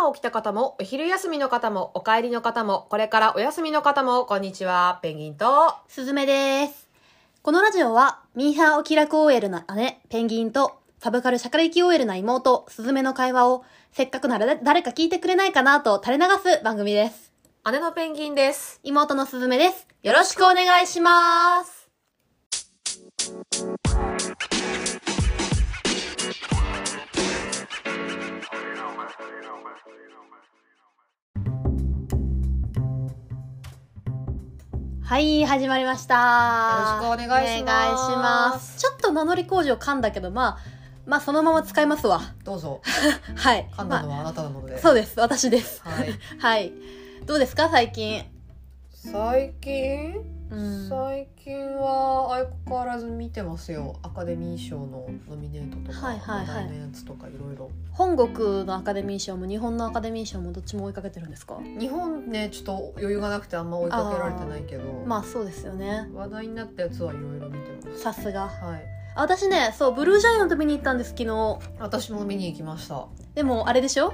[0.00, 4.98] 今起きた方も、お昼休みの方も、お帰りの方も、これからお休みの方も、こんにちは。
[5.02, 6.88] ペンギンと、すずめです。
[7.42, 13.62] このラジオは、ミーハーお気楽 OL な姉、ペンギンと、サブカルシャカリキ OL な妹、すずめの会話を、
[13.92, 17.30] せっかくなら誰か聞いてくれないかなと垂れ流す番組です。
[17.70, 18.80] 姉のペンギンです。
[18.82, 19.86] 妹のすずめです。
[20.02, 21.90] よろしくお願いします。
[35.10, 37.00] はい、始まりました。
[37.02, 38.16] よろしくお願いしますお願いし
[38.54, 40.58] ますちょっと名乗り工事を噛んだけど、まあ、
[41.04, 42.20] まあそのまま使いますわ。
[42.44, 42.80] どうぞ。
[43.34, 43.68] はい。
[43.76, 44.76] ま噛んだのはあなたなので。
[44.76, 45.18] あ、そうです。
[45.18, 45.82] 私です。
[45.82, 46.14] はい。
[46.38, 46.72] はい。
[47.26, 48.24] どうですか最近？
[48.94, 50.14] 最近、
[50.50, 53.96] うん最近は相変わらず見てますよ。
[54.02, 57.70] アカデミー賞のノミネートとか、はいはいはい話題のやつとかいろいろ。
[57.92, 61.58] 本国のアカデミー賞も日本のアカデミー賞もどっちも追いかけてるんですか？
[61.78, 66.08] 日本ね、ちょっと余裕がなくてあんま追いかけられてないけど、まあそうですよね。
[66.14, 68.00] 話題になったやつはいろいろ見てます。
[68.02, 68.48] さすが。
[68.48, 68.84] はい。
[69.14, 71.58] あ私ね、そう、ブルージャイアント見に行ったんです、昨日。
[71.80, 73.06] 私も見に行きました。
[73.34, 74.12] でも、あれでしょ？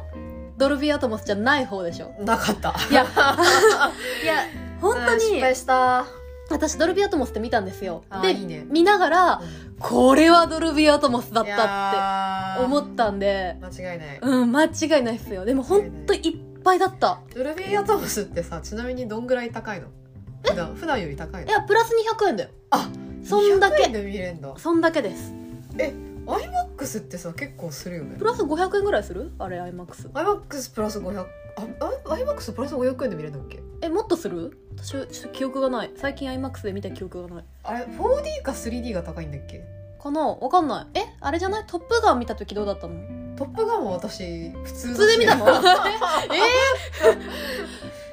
[0.59, 2.75] ドルビーアトモスじゃない方でしょなかった。
[2.91, 3.05] いや、
[4.25, 4.45] いや、
[4.81, 6.06] 本当に、うん失敗した。
[6.48, 9.42] 私ドルビーアトモスって見たんですよでいいね見ながら、
[9.78, 14.19] これはドルビーアトモスだっいたって思ったんで、間違いない。
[14.20, 15.44] うん、間違いないっすよ。
[15.44, 17.20] でも本当いっぱいだった。
[17.34, 19.88] ドルビーアトモスってさ、ちなみにどんぐらい高いの？
[20.44, 21.48] 普段普段より高いの？
[21.48, 22.50] いや、プラス200円だよ。
[22.70, 22.88] あ
[23.25, 23.98] そんだ200円け。
[23.98, 24.55] で見れんだ。
[24.56, 25.33] そんだけです。
[26.27, 28.16] IMAX ってさ、結構するよね。
[28.19, 28.24] プ。
[28.24, 29.32] ラス500円ぐらいする？
[29.38, 30.10] あれ、IMAX。
[30.12, 31.27] IMAX プラス500、あ、
[31.80, 33.62] あ IMAX プラス500円で見れるんだっけ？
[33.82, 34.58] え、もっとする？
[34.77, 35.91] 私、ちょっと記憶がない。
[35.97, 37.44] 最近 IMAX で見た記憶がない。
[37.62, 39.64] あれ、4D か 3D が高いんだっけ？
[40.02, 40.27] かな？
[40.28, 40.98] わかんない。
[40.98, 41.64] えあれじゃない？
[41.66, 42.94] トップガン見た時どうだったの？
[43.36, 45.47] トップガンも私、普通普通で見たの？
[45.48, 45.48] い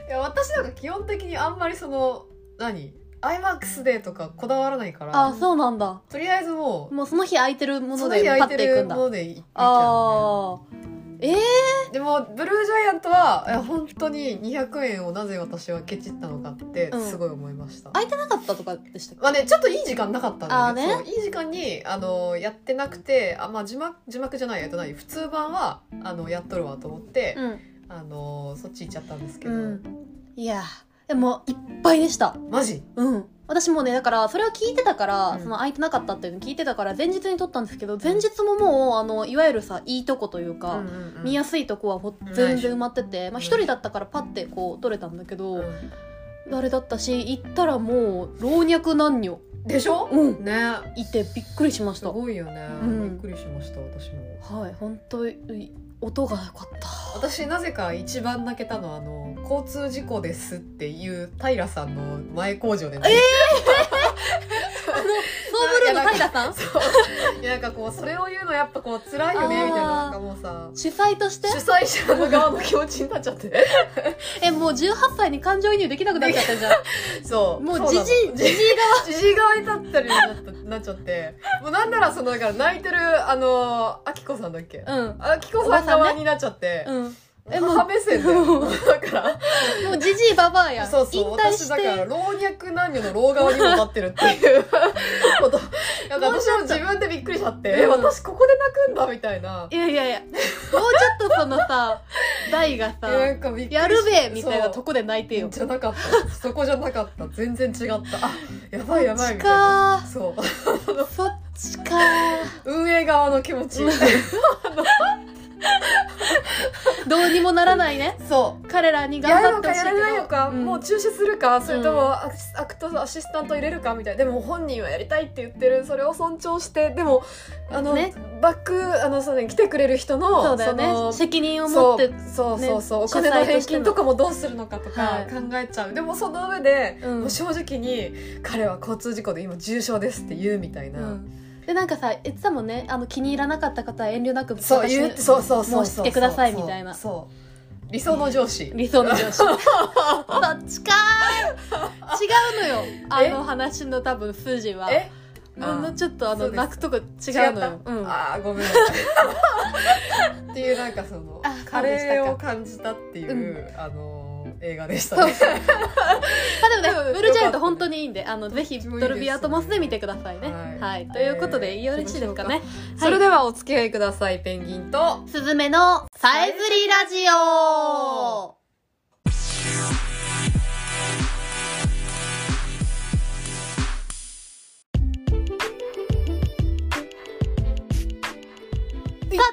[0.09, 2.25] や、私なんか基本的にあんまりその、
[2.59, 2.94] 何？
[3.23, 5.28] ?IMAX でとかこだわらないから。
[5.28, 6.01] あ、そうなんだ。
[6.09, 8.95] とりあえずもう、もうその日空いてるもその日のでパ空いてるッていくんだ。
[8.95, 10.59] もので行っちゃああ。
[11.19, 11.39] えー、う、ね。
[11.94, 17.91] でも、ブルージャイアントは、いや本当に200円をなぜ私はケチったのかってうんすごい思いました。
[17.91, 27.59] 空いてなかったとかでしたまあね、ちょっといい時間なかったんだあーねけど、そういい時間に、あの、やってなくて、あ、まあ字幕、字幕じゃない、えっと何、普通版は、あの、やっとるわと思って、うん。
[27.88, 29.84] あの、そっち行っちゃったんですけど、うん。
[30.35, 30.63] いや
[31.13, 32.35] でもいっぱいでした。
[32.50, 32.81] マジ？
[32.96, 33.25] うん。
[33.46, 35.41] 私もね、だから、それを聞いてたから、うん。
[35.44, 41.23] その空いてなかったっていうの聞いてたから、前日に撮ったんですけど、前日ももう、あの、いわゆるさ、いいとこというか、うんうんうん。
[41.23, 43.44] 見やすいとこは全然埋まってて、まあうん。
[43.44, 46.53] 一人だったからパッてこう撮れたんだけど、うん。
[46.56, 50.09] あれだったし、行ったらもう、老若男女、でしょ？
[50.12, 50.56] うん、ね。
[50.97, 52.09] いてびっくりしましすた。
[52.09, 53.09] ごいよね、うん。
[53.12, 54.59] びっくりしました私も。
[54.62, 55.73] はい、本当に
[56.03, 56.90] 音が良かった。
[57.16, 63.09] 私なぜか一番泣けたのはあの交通事故ですっていう平さんの前工場でね、
[64.86, 64.96] ソー
[65.58, 66.53] ブルーの平さん？
[66.53, 67.41] そう。
[67.41, 70.69] いやなんかこうそれを言うのやっぱこう辛いよねみたいななんかもうさ。
[70.75, 71.47] 主催として？
[71.50, 73.52] 主催者の側の気持ちになっちゃって。
[74.41, 76.74] え、もう18歳に感情移入できなくなっちゃったじゃん。
[77.25, 77.64] そう。
[77.64, 78.56] もうじじい、 じじい
[79.06, 81.36] じじい側に立ったりになったなっちゃって。
[81.62, 84.80] もうなんならそのだから泣いてるあのあきこさんだっけ？
[84.81, 84.94] が。
[84.96, 85.16] うん。
[85.20, 87.18] あきこさん側になっちゃって、うん。
[87.52, 89.90] ええもう母目線だよだから。
[89.90, 90.88] もうじじいばばあやん。
[90.88, 92.06] そうそう引退私だからして。
[92.06, 94.64] 老若男女の老側にも立ってるっていう。
[95.42, 95.59] こと。
[96.09, 97.90] なんか私も自分でびっくりしちゃって、えうん。
[97.92, 99.68] 私ここで泣くんだみたいな。
[99.70, 102.02] いやいやいや、もうちょっとそのさ、
[102.50, 105.50] 大がさ、なんかびっくりしやるべみたいなとこで泣いてよ。
[105.52, 106.34] じゃなかった。
[106.34, 107.28] そこじゃなかった。
[107.28, 108.26] 全然違った。
[108.26, 108.32] あ
[108.72, 110.08] やばいやばいみたいかな。
[110.08, 110.44] そう。
[111.14, 111.98] そっちか
[112.64, 113.84] 運営側の気持ち
[117.07, 118.18] どうにもならないね。
[118.28, 118.68] そう。
[118.68, 119.96] 彼らに頑やるの張ってほしいけど。
[119.96, 120.66] かやれないのか、うん。
[120.66, 124.23] もう中止するかそれともアクアクトアシスタント入れるかみたいな。
[124.23, 125.85] でも本人はやりたいって言ってる。
[125.85, 127.23] それを尊重してでも
[127.72, 128.14] あの、ね。
[128.41, 131.14] バックあのそう、ね、来てくれる人のそうだよそのね。
[131.14, 132.14] 責任を持そうって。
[132.34, 135.26] そうそうそう、ねお金の返金とかもどうするのかとかはい。
[135.28, 137.20] 考えちゃう、でもその上で、うん。
[137.22, 142.86] もう正直に彼は交通事故で今重傷ですって言うみたいな、うんでなんかさ言ってたもんね。
[142.90, 146.94] あの気に入らなかった方は遠慮なくそう言うそうそうそうそう申し付けくださいみたいな。
[146.94, 147.12] そう。
[147.14, 147.44] そう
[147.94, 148.72] 理想の上司。
[148.74, 149.34] 理想の上司。
[149.34, 149.58] そっ
[150.68, 152.28] ちかー違
[152.58, 152.84] うのよ。
[153.10, 154.92] あの話の多分筋は。
[154.92, 155.12] え？
[155.62, 157.04] ほんのちょっとあの泣くとこ違う
[157.54, 157.82] のよ。
[157.86, 158.08] うん。
[158.08, 158.66] ああごめん。
[160.52, 164.22] っていうなんかそのあカレーを感じたっていう、うあの
[164.64, 165.22] 映画でしたね。
[165.24, 165.28] ま
[166.68, 170.52] あでもね、うんブルージャイアント本当にいいんで、あの、ぜひ、ドルビーアトモスで見てくださいね。
[170.80, 170.88] は。
[170.88, 171.04] はい。
[171.04, 172.62] いということで、えーよろしいですかね。
[172.98, 175.24] それではお付き合いくださいペンギンと。
[175.28, 177.26] すずめのさえずりラジ
[178.58, 178.63] オ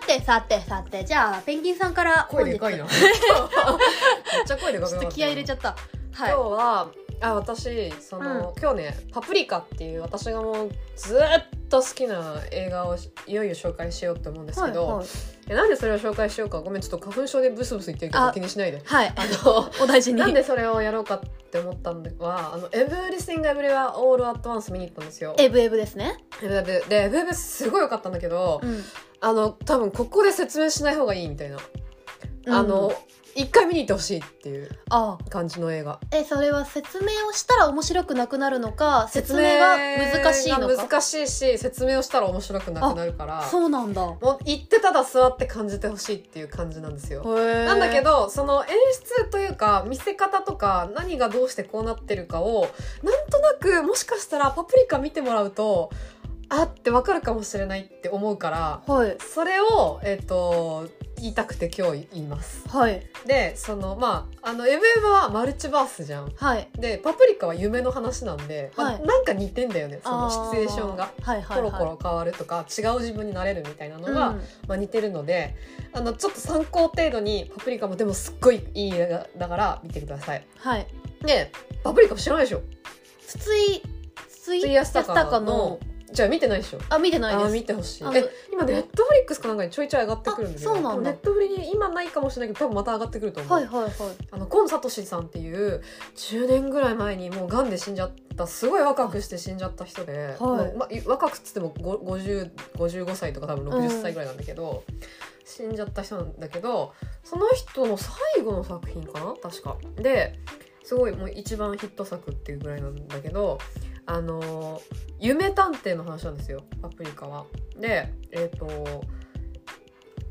[0.07, 2.85] てさてさて、じゃあ、ペンギンさんから声でかいな。
[2.85, 2.93] 本
[3.79, 5.77] めっちゃ声でかくなちょっと気合い入れちゃった。
[6.17, 6.89] 今は日は
[7.21, 12.97] あ私その、今日ね「パプリカ」っていう私がもうずっと好きな映画を
[13.27, 15.07] いよいよ紹介しようって思うんですけど、はいはい
[15.51, 19.13] えなんでそれを紹介しようかごめんちょっと花粉症でブスブス言ってるけどあ気にしないではい。
[19.17, 20.21] あの お大事に。
[20.21, 21.21] なんでそれをやろうかっ
[21.51, 25.35] て思ったのは「あの Everything Everywhere All at Once」見に行ったんですよ。
[25.39, 26.25] エブエブですね。
[26.41, 28.85] エブエブでエブエブすごい良かったんだけど、うん。
[29.21, 32.93] あの多分ここで説明しない方がいいみたいな、うんあの
[33.37, 40.77] 一回見に行ってほしいっていうあ感じの映画え、それは説明をしたら面白くなくなるのか、説明が難しいのか？
[40.89, 44.01] 難しいし説明をしたら面白くなくなるからそうなんだ。
[44.03, 47.23] もう行ってただ座って感じてほしいっていう感じなんですよ。
[47.25, 52.67] ななんだけ、どその演出というか見せ方とか何がどうしてこうなってるかを
[53.03, 55.91] なんとなくもしかしたら「パプリカ」見てもらうと
[56.51, 59.17] あってわかるかもしれないって思うからはい。
[59.21, 60.89] それを、えっと
[61.21, 62.67] 言いたくて今日言います。
[62.69, 63.07] はい。
[63.27, 66.33] でそのまああのエブエブはマルチバースじゃん。
[66.35, 66.69] はい。
[66.75, 71.05] でパプリカは夢の話なんで、まあはいなんか似てんだよねそのシチュエーションが。
[71.05, 71.23] あー。
[71.23, 71.71] はいはい、はい。
[71.71, 74.17] コロコロ変わるとか違う自分になれるみたいなのが、うん
[74.67, 75.55] まあ、似てるので
[75.93, 80.47] あのちょっと参考程度にパプリカもでもすっごいいい映画だから見てください。
[80.57, 80.87] はい。
[81.23, 81.53] で
[81.85, 82.63] パプリカ知らないでしょ
[83.27, 83.83] 筒井、
[84.29, 84.63] 筒井
[85.41, 85.79] の、
[86.13, 86.79] じゃあ見てないでしょ。
[86.89, 87.53] あ、見てないあです。
[87.53, 88.05] 見てほしい。
[88.05, 91.11] あのえ今ネットフリックスかなんかにちょいちょい上がってくるんだけどあそうなんだ。
[91.11, 93.93] ネットフリに今ないかもしれないけど多分また上がってくると思う、はいはいはい。
[94.33, 95.83] あの今聡さんっていう
[96.17, 104.83] 10年ぐらい前にもうがんで死んじゃったすごい若くして死んじゃった人で、まあまあ若くっつってもご50 55歳とか多分60歳ぐらいなんだけど、
[105.45, 106.93] 死んじゃった人なんだけど
[107.25, 109.35] その人の最後の作品かな？
[109.41, 109.77] 確か。
[109.97, 110.39] で
[110.83, 113.59] すごいもう一番ヒット作っていうぐらいなんだけど
[114.11, 114.83] あの
[115.21, 117.47] 夢探偵の話なんですよパプリカは。
[117.79, 119.05] でえっ、と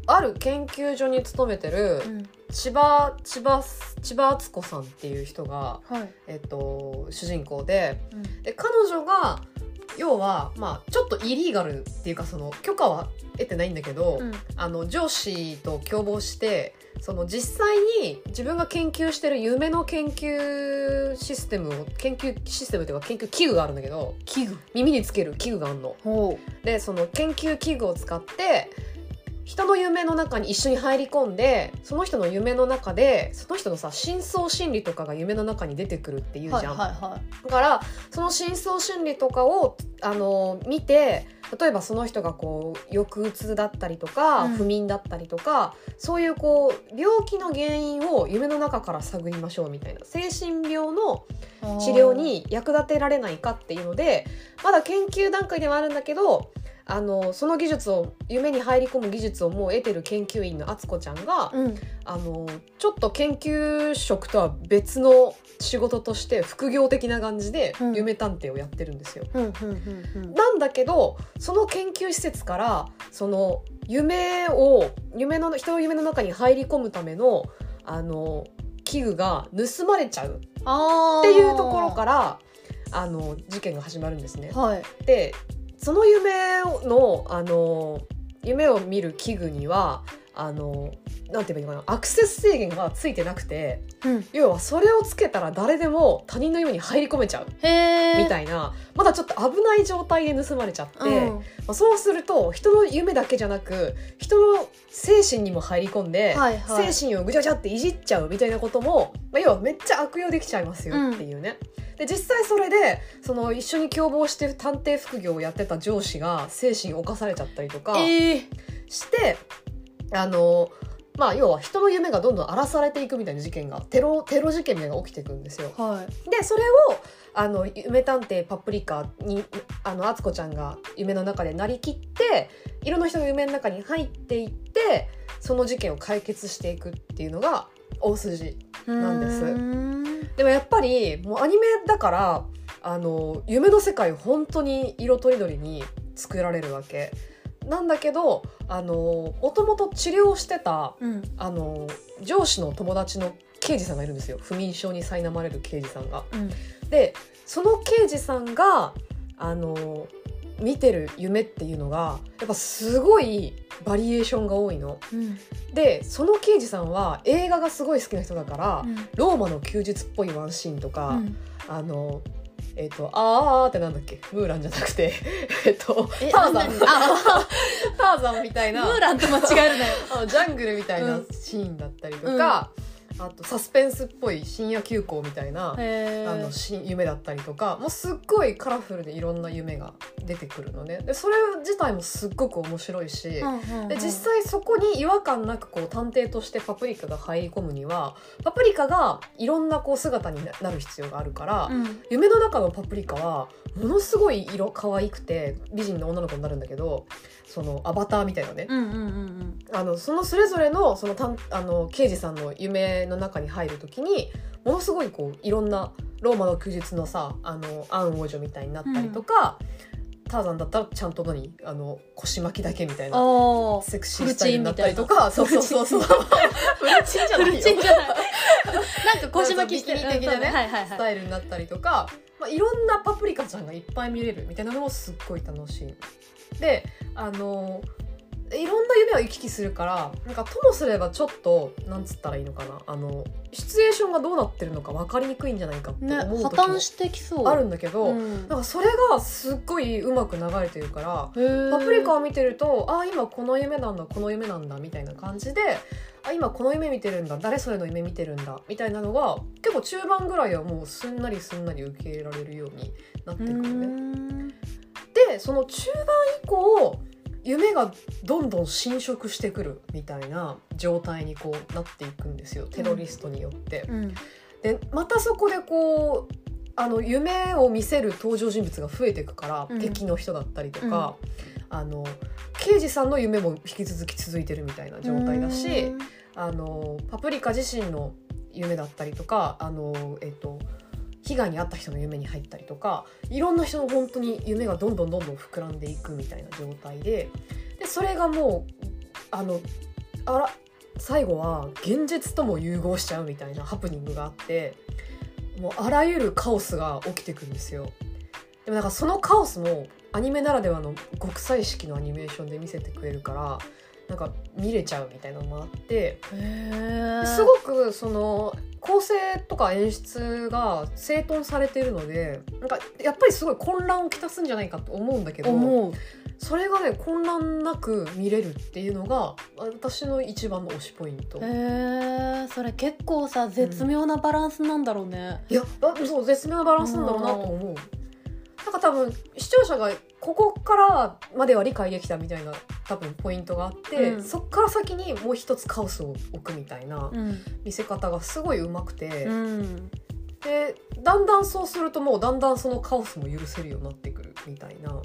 [0.05, 2.29] ある研究所に勤めてるうん。
[2.51, 3.63] 千葉千葉
[4.01, 6.13] 千葉敦子さんっていう人が、はい。
[6.27, 9.43] えっと主人公でうんで彼女が
[9.99, 14.31] 要は、まあ、ちょっとイリーガルっていうかその許可は得てないんだけど、うん。
[14.55, 24.57] あの上司と共謀してその実際に自分が研究してる夢の研究システムを研究システムっていうか研究器具があるんだけど器具。
[24.73, 25.95] 耳につける器具があるの。
[26.03, 28.69] ほでその研究器具を使って
[29.49, 36.59] 人の夢の中に一緒に入り込んでその人の夢の中でその人のさ深層心理とかが夢の中に出てくるっていうう。
[36.59, 37.43] じゃん、はいはいはい。
[37.45, 37.81] だから
[38.11, 41.27] その深層心理とかをあの見て
[41.59, 51.25] 例えばその人がこう抑うつだったりとか、うん不眠だったりとかそういうこう病気の原因を夢の中から探りましょうみたいな精神病の
[51.79, 54.27] 治療に役立てられないかっていうので
[54.63, 56.51] まだ研究段階ではあるんだけど
[56.89, 61.75] あのその技術を夢に入り込む技術をもう得てる研究員の敦子ちゃんが、うん。
[62.03, 62.47] あの
[62.79, 69.25] ちょっと研究職とは別の仕事として副業的な感じでうん夢探偵をやってるんですよ。
[70.35, 77.43] なんだけどその研究施設からその夢を夢の人の夢の中に入り込むための
[77.85, 78.45] あの
[78.83, 80.39] 器具が盗まれちゃう。
[80.39, 82.39] っていうところから
[82.91, 84.51] あの事件が始まるんですね。
[84.53, 84.83] はい。
[85.05, 85.35] で
[85.81, 88.01] その夢のあの
[88.43, 90.91] 夢を見る器具にはあの
[91.31, 94.25] なんて言えばいいのかなアクセス制限がついてなくてうん。
[94.31, 97.45] 要はそれをつけたら誰でも他人の夢に入り込めちゃう。
[97.47, 101.35] みたいなまだちょっと危ない状態で盗まれちゃって、うん。
[101.35, 106.93] まあ、そうすると人の夢だけじゃなく人の精神にも入り込んで、はいはい。
[106.93, 111.57] 精神をぐちゃぐちゃっていじっちゃうみたいなことも、まあ、要はめっちゃ悪用できちゃいますよっていうね。
[111.99, 118.41] で実際それでその一緒に共謀して探偵副業をやってた上司が精神を侵されちゃったりとかええ。
[118.87, 119.37] して、
[120.11, 120.71] あの
[121.17, 125.73] まあ要は人の夢がどんどん荒らされていくみたいな事件がテロテロ事件みたいなのが起きていくんですよ。
[125.77, 126.29] はい。
[126.29, 126.75] でそれを
[127.33, 129.43] あの夢探偵パプリカに
[129.83, 132.49] あの敦子ちゃんが夢の中でなりきって
[132.83, 135.09] いろんな人が夢の中に入っていって
[135.41, 137.67] その事件を解決していくっていうのが
[138.01, 140.35] 大筋なんです。
[140.37, 142.45] でもやっぱりもうアニメだから
[142.81, 145.83] あの夢の世界本当に色とりどりに
[146.15, 147.11] 作られるわけ。
[147.67, 151.23] なんだけどあのもともと治療してたうん。
[151.37, 151.87] あの
[152.21, 154.39] 上司の友達の刑事さんがいるんですよ。
[154.41, 156.23] 不眠症に苛まれる刑事さんが。
[156.31, 156.49] うん。
[156.89, 157.13] で
[157.45, 158.93] その刑事さんが
[159.37, 160.07] あの
[160.61, 163.53] 見てる夢っていうのがやっぱすごい
[163.85, 164.99] バリエーションが多いの。
[165.13, 165.37] うん。
[165.73, 168.95] でその刑事さんは映画がすごい好きな人だから、うん。
[169.15, 171.37] ローマの休日っぽいワンシーンとか、うん。
[171.67, 172.21] あの
[172.75, 174.19] えっ、とあーってなんだっけ？
[174.31, 175.11] ムーランじゃなくて
[175.65, 176.71] えっとえターザン。
[177.97, 178.85] ターザンみたいな。
[178.85, 179.93] ムーランと間違えるなよ。
[180.27, 182.69] ジャングルみたいなシーンだったりとか、
[183.19, 190.99] あとサスペンスっぽい深夜急行みたいな、へあのし夢だったりとかもうすっごいカラフルでいろんな夢が出てくるのね。
[190.99, 193.43] でそれ自体もすっごく面白いし、で
[193.95, 202.01] 実際そこに違和感なくこう探偵としてパプリカが入り込むにはパプリカがいろんなこう姿になる必要があるから、うん。
[202.09, 207.05] 夢の中のパプリカはものすごい色可愛くて美人の女の子になるんだけど
[207.59, 214.31] そのアバターみたいなね、うんうんうんあのそのそれぞれのそのたんあの刑事さんの夢の中に入る時に
[214.65, 219.59] ものすごいこういろんなローマの休日のさあのアン王女みたいになったりとか、
[220.27, 221.53] ターザンだったらちゃんと何？
[221.63, 223.85] あの腰巻きだけみたいなおー。
[223.89, 226.01] セクシースタイルになったりとかそうそうそうそう。
[226.01, 226.15] フ
[226.85, 227.55] ルチンじゃフないよ。
[227.57, 230.87] ルチンじゃないなんか腰巻きしてるビキニ的なねうん はいはい。
[230.87, 232.07] スはいタイルになったりとか、
[232.39, 235.95] まあ、いろんなパプリカちゃんがいっぱい見れるみたいなのもすっごい楽しい。
[236.59, 236.83] で
[237.15, 237.81] あの
[238.51, 242.79] いろんな夢を行き来するからなんかともすればちょっとなんつったらいいのかな。
[242.87, 247.47] あのシチュエーションがどうなってるのか分かりにくいんじゃないかってね思う時も破綻してきそう。
[247.47, 248.47] あるんだけど、うん。
[248.47, 251.31] なんかそれがすっごいうまく流れてるから
[251.71, 255.61] パプリカを見てるとあ今この夢なんだこの夢なんだみたいな感じで
[256.23, 262.91] あ今この夢見てるんだ誰それの夢見てるんだみたいなのが結構中盤ぐらいはもうすんなりすんなり受け入れられるように
[263.25, 264.53] なってくるね。
[265.27, 266.05] うんでその中盤
[266.43, 266.99] 以降
[267.43, 272.65] 夢がどんどん侵食してくるみたいな状態にこうなっていくんですよ。
[272.65, 273.85] テロリストによって。
[273.87, 274.13] うん。
[274.61, 276.33] でまたそこでこう
[276.75, 279.79] あの夢を見せる登場人物が増えていくから、うん。
[279.79, 281.15] 敵の人だったりとか、
[281.69, 282.05] あの
[282.57, 285.93] 刑事さんの夢も引き続き続いてるみたいな状態だし、
[286.35, 288.13] あのパプリカ自身の
[288.53, 290.59] 夢だったりとかあの、えっと、
[291.29, 297.29] 被害に遭った人の夢に入ったりとかいろんな人の本当に夢がどんどんどんどん膨らんでいくみたいな状態で
[297.77, 298.85] でそれがもう
[299.29, 299.61] あの
[300.25, 300.49] あら
[300.97, 304.73] 最後は現実とも融合しちゃうみたいなハプニングがあって
[305.61, 307.91] もうあらゆるカオスが起きてくるんですよ。
[308.65, 313.59] でもなんかそのカオスもアニメならではの極彩色のアニメーションで見せてくれるから
[314.09, 316.19] なんか見れちゃうみたいなのもあって
[317.25, 319.13] すごくその構成
[319.47, 325.93] とか演出が整頓されているのでなんかやっぱりすごい混乱をきたすんじゃないかと思うんだけど
[326.39, 331.37] それがね混乱なく見れるっていうのが私の一番の推しポイント。
[331.39, 337.75] へえそれ結構さ絶妙なバランスなんだろうね、いやあそう絶妙なバランスなんだろうなと思う。
[338.69, 342.53] なんか多分視聴者がここからまでは理解できたみたいな
[342.87, 344.23] 多分ポイントがあって、うん。
[344.23, 347.39] そっから先にもう一つカオスを置くみたいなうん。
[347.63, 349.89] 見せ方がすごいうまくて、うん。
[350.41, 355.01] でだんだんそうするともうだんだんそのカオスも許せるようになってくるみたいな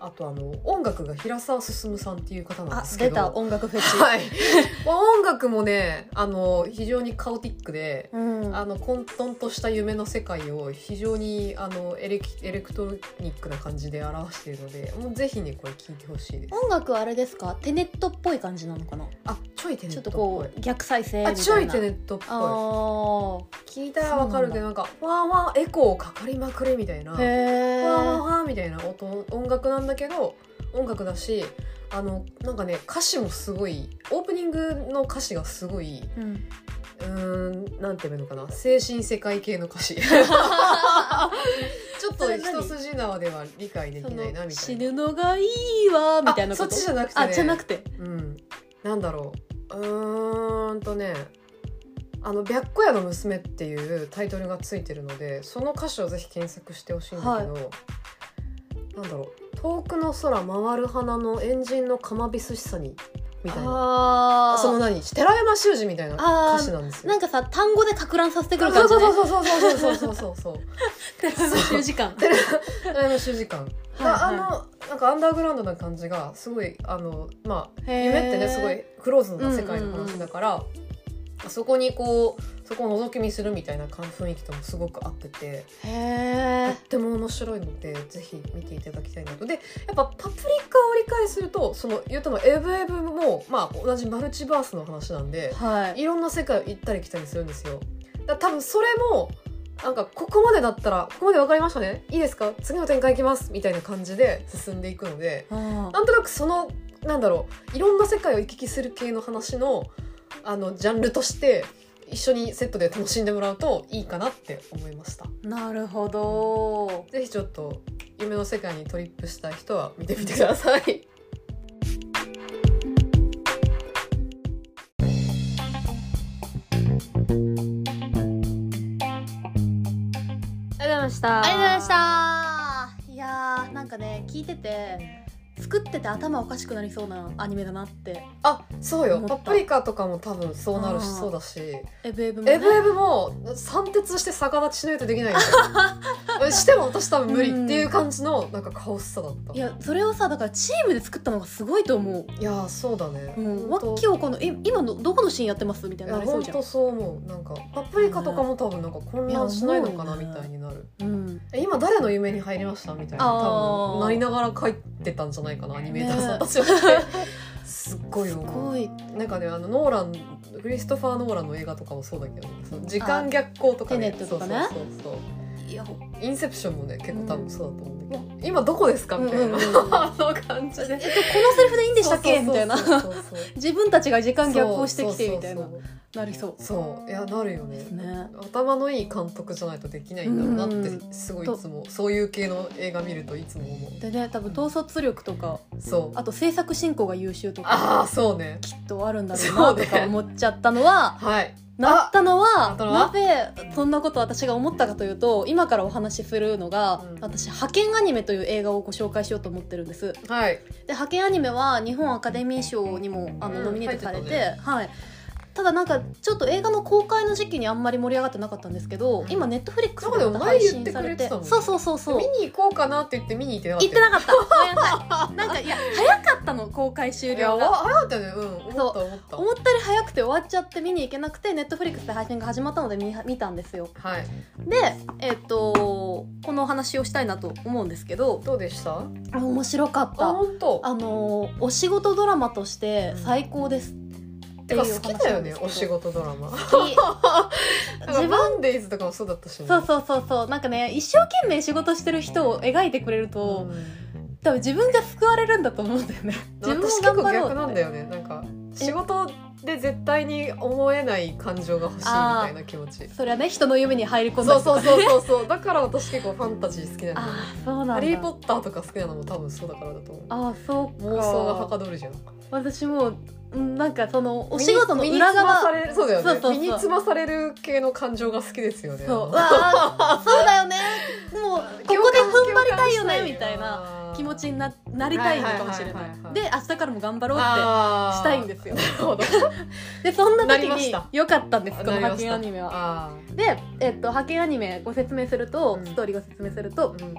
[0.00, 3.10] あとあの音楽が平沢進さんっていう方なんあですけど。
[3.10, 4.20] 出た音楽フェチ、はい、
[4.86, 12.86] 音楽もねあの非常にカオティックで、うん、あの混沌とした夢の世界を非常にあのエレキエレクト
[13.20, 16.54] ニックな感じで表しているのでもうぜひねこれ聴いてほしいです。
[16.54, 17.56] 音楽はあれですか？
[17.60, 19.04] テネットっぽい感じなのかな？
[19.26, 20.20] あちょいテネットっぽい。
[20.20, 21.40] こう逆再生みたいな。
[21.40, 22.28] あちょいテネットっぽい。
[22.30, 27.14] あ聞いたらわかるけどなんかわーわーエコーかかりまくれみたいな。
[27.14, 27.16] ー。
[27.20, 30.36] へわーわーえわーみたいな音音楽なんだけど
[30.72, 31.44] 音楽だし
[31.90, 36.44] あのなんかね歌詞もすごいオープニングの歌詞がすごいうん。
[37.00, 39.94] うーんなんていうのかな精神世界系の歌詞。
[40.00, 44.50] ちょっと一筋縄では理解できそないなのみたいな。
[44.50, 46.68] 死ぬのがいいわみたいなこと？
[46.68, 47.26] あそっちじゃなくてね。
[47.26, 47.84] あじゃなくて。
[48.00, 48.36] うん。
[48.82, 49.32] なんだろ
[49.70, 49.76] う。
[49.76, 51.14] うーんとね
[52.22, 57.70] あの「白虎屋の娘」っていうタイトルがついてるのでその歌詞をぜひ検索してほしいんだけど、
[59.00, 62.94] なんだろう「遠くの空回る花のエンジンのかまびすしさに」
[63.42, 64.56] みたいな。
[64.58, 65.00] その何？
[65.00, 67.10] 寺山修司みたいな歌詞なんですよ。
[67.10, 68.94] なんかさ単語でかく乱させてくる感じ。
[68.94, 70.58] ねそうそうそうそうそうそうそう
[71.20, 72.36] 寺山修司感寺
[73.02, 74.38] 山修司感が、 はいはい。
[74.38, 80.62] あのなんかアンダーグラウンドな感じがすごいあのまあ夢ってねすごいクローズな世界の話だから、
[81.48, 89.46] そこにこうそこを覗き見するみたいな感雰囲気ともすごく合っててとっても面白いのでぜひ見ていただきたいなと。
[89.46, 89.60] でや
[89.92, 96.00] っぱ「パプリカ」を理解するとその言うたのエブエブも、まあ、同じマルチバースの話なんではい。
[96.00, 97.80] いろんな世界を行ったり来たりするんですよ。
[98.26, 99.30] だ多分それも
[99.82, 102.04] なんかここまでだったらここまで分かりましたね。
[102.10, 102.52] いいですか？
[102.62, 105.54] 次の展開いきますみたいな感じで進んでいくのであ
[105.92, 106.68] なんとなくその
[107.04, 109.84] なんだろういろんな世界を行き来する系の話の
[110.44, 111.64] あのジャンルとして
[112.10, 115.26] 一緒にセットで楽しんでもらうといいかなって思いました。
[115.42, 117.82] なるほどぜひちょっと
[118.20, 121.08] 夢の世界にトリップしたい人は見てみてください。
[130.80, 135.27] ありがとうございましたありがとうございましたいやーなんかね聞いてて
[135.70, 138.24] 作ってて頭おかしくなりそうなアニメだなって。
[138.42, 139.20] あそうよ。
[139.28, 141.60] パプリカとかも多分そうなるしそうだし。
[142.04, 142.52] エブエブもね。
[142.54, 145.34] エブエブも三徹して逆立ちしないとできない
[146.50, 149.52] しても私多分無理っていう感じのなんかカオスさだった。
[149.52, 152.26] いやそれをさだからチームで作ったのがすごいと思う。
[152.40, 153.34] いやーそうだね。
[153.36, 156.54] もうわっきわかんないえ今のどこのシーンやってますみたいなりそうじゃん。
[156.54, 157.28] 本当そう思う。
[157.28, 160.88] なんかパプリカとかも多分なんか混乱しないのかなみたいになる。
[161.00, 161.28] うん。
[161.36, 162.94] え今誰の夢に入りました？
[162.94, 163.24] みたいな。
[163.24, 166.64] 多分なりながら書いてたんじゃないかなアニメーターさんたちは、
[167.64, 168.88] すっごいす思うごい。
[169.16, 170.12] なんかねあのノーラン
[170.62, 172.48] クリストファー・ノーランの映画とかもそうだけど、
[172.86, 174.10] 時間逆行とかね。
[174.12, 174.66] テネットとかね。
[174.68, 175.70] そうそうそうそう。
[175.70, 175.84] いや
[176.22, 179.18] インセプションもね結構多分そうだと思うんだけど、今どこですか？
[179.18, 179.64] みたいな、うんうんうん。
[179.94, 180.94] あの感じで。
[180.94, 182.40] えっとこのセリフでいいんでしたっけ？
[182.40, 183.12] みたいなそうそうそう。
[183.12, 185.62] そう自分たちが時間逆行してきてみたいな。
[185.62, 185.97] そうそうなりそう
[186.34, 186.62] そう。
[186.62, 187.10] そう。
[187.10, 187.78] いやなるよね。
[187.90, 188.28] ね。
[188.40, 191.00] 頭のいい監督じゃないとできないんだろうなっうん。
[191.00, 194.00] てすごいいつもそういう系の映画見るといつも思う。
[194.00, 196.18] でね多分統率力とかそう。
[196.18, 198.58] あと制作進行が優秀とかああそうね。
[198.60, 201.54] きっとあるんだろうそなとか思っちゃったのははい。
[201.78, 202.76] なったのなは？
[202.76, 207.20] なぜそんなこと私が思ったかというと今からお話しするのが、うん。
[207.20, 210.12] 私「派遣アニメ」という映画をご紹介しようと思ってるんです。
[210.12, 210.58] ではい。
[210.88, 213.64] 派遣アニメは日本アカデミー賞にもあのうん。
[213.66, 214.90] ノミネートされて,、入ってはい
[215.58, 219.28] ただなんかちょっと映画の公開の時期にあんまり盛り上がってなかったんですけど、うん。
[219.32, 222.18] 今ネットフリックスで配信されててそうそうそうそう。
[222.18, 224.32] 見に行こうかなって言って見に行ってなかった行ってなかった。
[224.32, 225.36] ごめんなさい。
[225.36, 227.70] なんかいや早かったの公開終了が。
[227.70, 228.22] 早かったよ。
[228.22, 229.36] ねうん思った思った。
[229.36, 233.88] 思ったより早くて終わっちゃって見に行けなくてネットフリックスで配信が始まったので見見たんですよ。
[233.94, 234.24] はい。
[234.64, 234.76] で
[235.18, 239.00] えっ、とこのお話をしたいなと思うんですけどどうでした？
[239.32, 240.80] あ面白かっあた本当。
[240.84, 243.94] あのお仕事ドラマとして最高です
[244.68, 246.50] っていう好き話だよねお仕事ドラマ。
[246.50, 246.60] 自
[248.20, 249.66] 自分分デイズとかもそうだったしね。
[249.66, 250.48] そうそうそうそう。
[250.48, 253.66] なんかね一生懸命仕事してる人を描いてくれると、
[254.42, 256.34] 多分自分が救われるんだと思うんだよね。
[256.60, 258.02] 自分も私結構頑張ろうなんだよね。
[258.10, 259.30] なんか仕事
[259.64, 263.08] で絶対に思えない感情が欲しいみたいな気持ち。
[263.08, 264.60] それはね人の夢に入り込んだね。
[264.60, 267.32] そうそうそうそうだから私結構ファンタジー好きなんだよね。
[267.32, 270.24] ああそうなハリー・ポッターとか好きなのも多分そうだからだと思う。
[270.28, 271.08] ああそうか。
[271.08, 272.12] 妄想がはかどるじゃん。
[272.50, 275.56] 私もうんなんかそのお仕事の裏側。
[275.94, 276.22] そうだよね。
[276.22, 279.04] そうそう身につまされる系の感情が好きですよね。
[279.06, 279.32] そう。
[280.24, 280.76] そうだよね。
[281.32, 283.98] もうここで踏ん張りたいよねみたいなな。
[284.16, 287.46] 気持ちにななりたいのかもしれなはいで明日からも頑張ろうって
[288.18, 288.74] したいんですよ。
[290.02, 291.06] でそんなな時にりました。
[291.12, 292.70] 良かったんですこの派遣アニメは。
[292.72, 295.86] あで、えっと、派遣アニメご説明すると、うん。
[295.86, 297.14] ストーリーご説明すると、ーうん。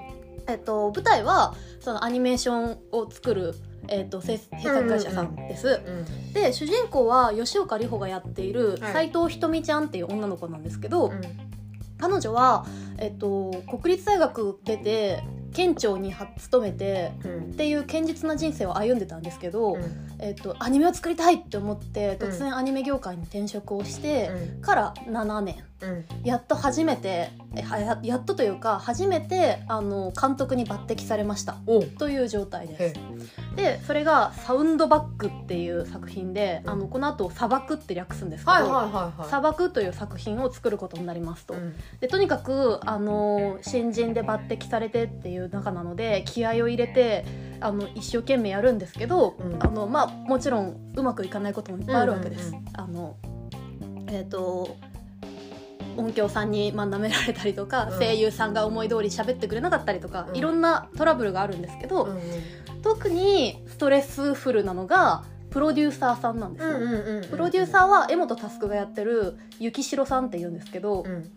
[0.48, 3.56] えっと、舞台はそのアニメーションを作る、
[3.90, 8.94] えっと、制制作会社さんです、うんで主人公は吉岡里帆がやっているはい。
[8.94, 11.22] 斉藤ひとみちゃんっていう女の子なんですけど、うん。
[11.98, 12.66] 彼女は、
[12.98, 17.52] えっと、国立大学出て県庁には勤めてうん。
[17.52, 19.82] っていう堅実な人生を歩んでたんですけど、うん。
[20.20, 24.30] えっと、アニメを作りたいって思って突然アニメ業界に転職をして、
[24.62, 25.56] から7年。
[25.56, 25.69] うん
[26.24, 31.58] やっと初めてややっとというか初めてあの監督に抜擢されました。
[31.98, 32.84] という状態です。
[32.84, 32.94] へ
[33.56, 36.70] でそれが「サウンドバック」っていう作品で、うん。
[36.72, 39.28] あのこの後砂漠」って略すんですけど、はいはいはいはい。
[39.28, 41.76] 砂漠という作品を作ることになりますと、うん。
[42.02, 47.26] でとにかくあの新人で抜擢されてっていう中なので気合を入れて
[47.62, 49.64] あの一生懸命やるんですけど、うん。
[49.64, 52.50] あのまあ、もちろんうまくいかないこともいっぱいあるわけです。
[52.50, 52.66] うんうん。
[52.74, 53.16] あの
[54.12, 54.76] えっ、と
[56.00, 58.00] 音響さんにまあ舐められたりとか、うん。
[58.00, 60.36] 声優さんが思い通り喋ってくれなかったりとか、うん。
[60.38, 62.22] いろんなトラブルがあるんですけど、うんうん
[62.82, 66.78] 特にストレスフルなのがプロデューサーさんなんですよ。
[67.30, 71.30] プロデューサーは江本佑がやってる雪城さんって言うんですけど、うん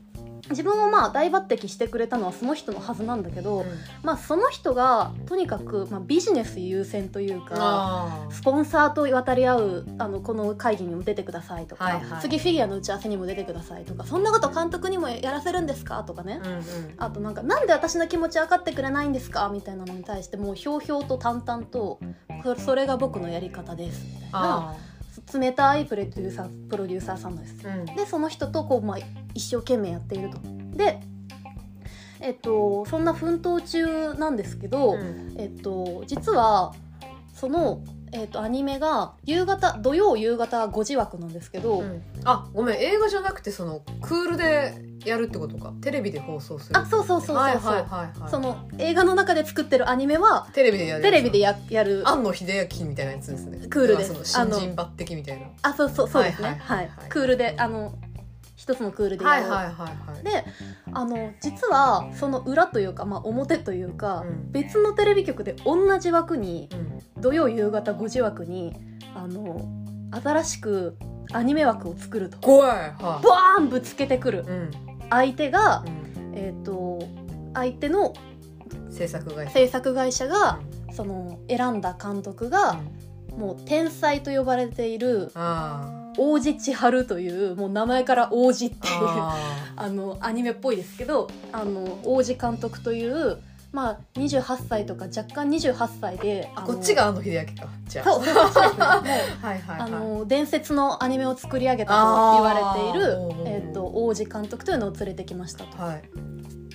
[0.53, 3.67] 自分をまあ大抜擢してくれたのはその人のはずなんだけど、うん。
[4.03, 12.21] まあその人がとにかく、まあ、ビジネス優先というかあスポンサーと渡り合うあのこの会議にも出てくださいとか、はいはい。
[12.21, 16.05] 次フィギュアの打ち合わせにも出てくださいとかそんなこと監督にもやらせるんですか？
[16.05, 16.95] とかね、ーうんうん。
[16.99, 19.49] あとなんかなんで私の気持ち分かってくれないんですか？
[19.53, 21.99] みたいなのに対してもうひょうひょうと淡々と
[22.45, 24.05] そそれが僕のやり方です。
[24.05, 24.31] みたいな。
[24.33, 24.75] あ
[25.33, 27.67] 冷たいプロデューサープロデューサーさんです。
[27.67, 28.99] ーうんでその人とこう、まあ、
[29.35, 30.39] 一生懸命やっていると。
[30.77, 31.01] で
[32.21, 36.73] えっと、そんな奮闘中なんですけど、うんえっと、実は
[37.35, 37.81] その、
[38.13, 42.03] えっと、アニメが夕方土曜夕方5時枠なんですけど、うん。
[42.25, 45.73] あごめん映画じゃなくてそのクールでやるってことか。
[45.81, 46.79] テレビで放送する。
[46.79, 48.31] あそうそうそうそうそう、はいはいはいはい。
[48.31, 52.03] その映画の中で作ってるアニメはテレビでやるテレビでやややる。
[52.07, 53.67] 庵野秀明みたいなやつですね。
[53.69, 54.05] クールで。
[54.05, 55.47] すまあその新人抜擢みたいな。
[55.63, 56.61] あそうそうそうですね。
[56.63, 56.99] ははいいはい。
[56.99, 57.09] はい。
[57.09, 57.95] クールであの
[58.63, 60.23] 一つのクールでやる、はいはいはいはい。
[60.23, 60.45] で
[60.93, 64.53] あの実はその裏というか、まあ、表というか、うん。
[64.53, 67.21] 別のテレビ局で同じ枠にうん。
[67.21, 68.73] 土曜夕方5時枠に
[69.17, 69.69] あの
[70.13, 70.97] 新しく
[71.33, 72.39] アニメ枠を作ると。
[72.39, 72.71] 怖い。
[72.71, 74.39] はバーンぶつけてくる。
[74.39, 74.71] いうん。
[75.11, 75.83] 相手が
[76.17, 76.33] う、ん。
[76.37, 77.01] えっ、と
[77.55, 78.15] 相手の
[78.91, 79.53] 制作会社。
[79.53, 80.61] 制作会社が
[80.93, 82.79] その選んだ監督が
[83.37, 89.37] もう天才と呼ばれているあ王子千春というもう名前から王子っていうあ
[89.77, 93.39] あのアニメっぽいですけどあの王子監督という、
[93.73, 98.25] まあ、28歳とか若干28歳であのこっちが庵野秀明かじゃあそう
[99.89, 105.83] の伝説のアニメを作り上げたと言われているえー、と王子監督というのを連れてきましたと。
[105.83, 106.03] はい。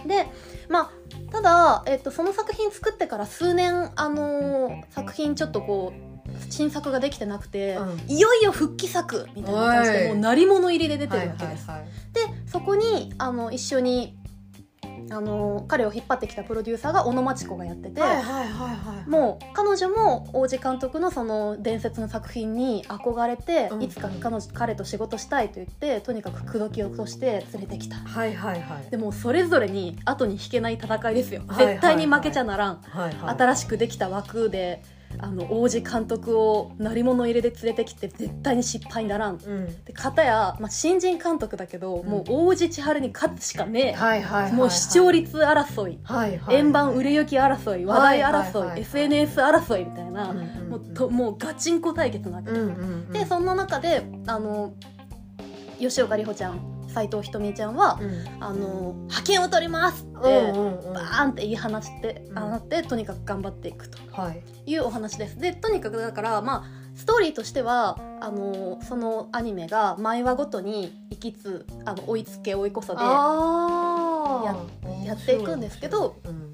[0.07, 0.27] で
[0.69, 0.91] まあ
[1.31, 6.06] ただ、えー、とその作品作ってから数年、あのー作品ちょっとこう
[6.49, 8.01] 新作ができてなくて、うん。
[8.07, 11.69] いよいよ復帰作みたいな感じでもう鳴り物入りで出てはいるわけです。
[11.69, 14.17] はいはいでそこにあの一緒に
[15.09, 19.09] あの彼を引っ張ってきたプロデューサーが小野真知子がやってて、はいはいはいはい。
[19.09, 23.83] もう彼女も王子監督のその伝説の作品に憧れて、うん。
[23.83, 27.95] いつか彼女彼と仕事したいと言ってとにかく口説き落として連れてきた。
[27.97, 28.89] はいはいはい。
[28.89, 31.43] でもそれぞれに後に引けない戦いですよ。
[31.47, 31.75] はいはいはい。
[31.75, 33.35] 絶対に負けちゃならん、はいはい。
[33.37, 34.83] 新しくできた枠で
[35.19, 39.35] あの王子監督を鳴り物入れで連れてきて絶対に失敗にならん。
[39.35, 39.85] うん。
[39.85, 50.69] で片や、まあ、新人監督だけど、もう王子千春に勝つしかねえ、はいはいはいもう視聴率争い、はいはい円盤売れ行き争い話題争い,、はいはいはい SNS 争いみたいな、うんうんうん。
[50.69, 53.11] もうともうガチンコ対決なわけで、うんうんうん。
[53.11, 54.73] でそんな中であの
[55.79, 58.43] 吉岡里帆ちゃん斎藤ひとみちゃんはうん。
[58.43, 60.93] あの派遣を取りますって、うんうんうん。
[60.93, 62.39] バーンって言い放して、うん。
[62.39, 64.41] あなってとにかく頑張っていくとはい。
[64.65, 65.37] いうお話です。
[65.37, 66.63] でとにかくだからまあ
[66.95, 75.05] ストーリーとしてはあのそのアニメが毎話ごとに行きつあの追いつけ追い越さであー。
[75.05, 76.51] やっていくんですけど、うん。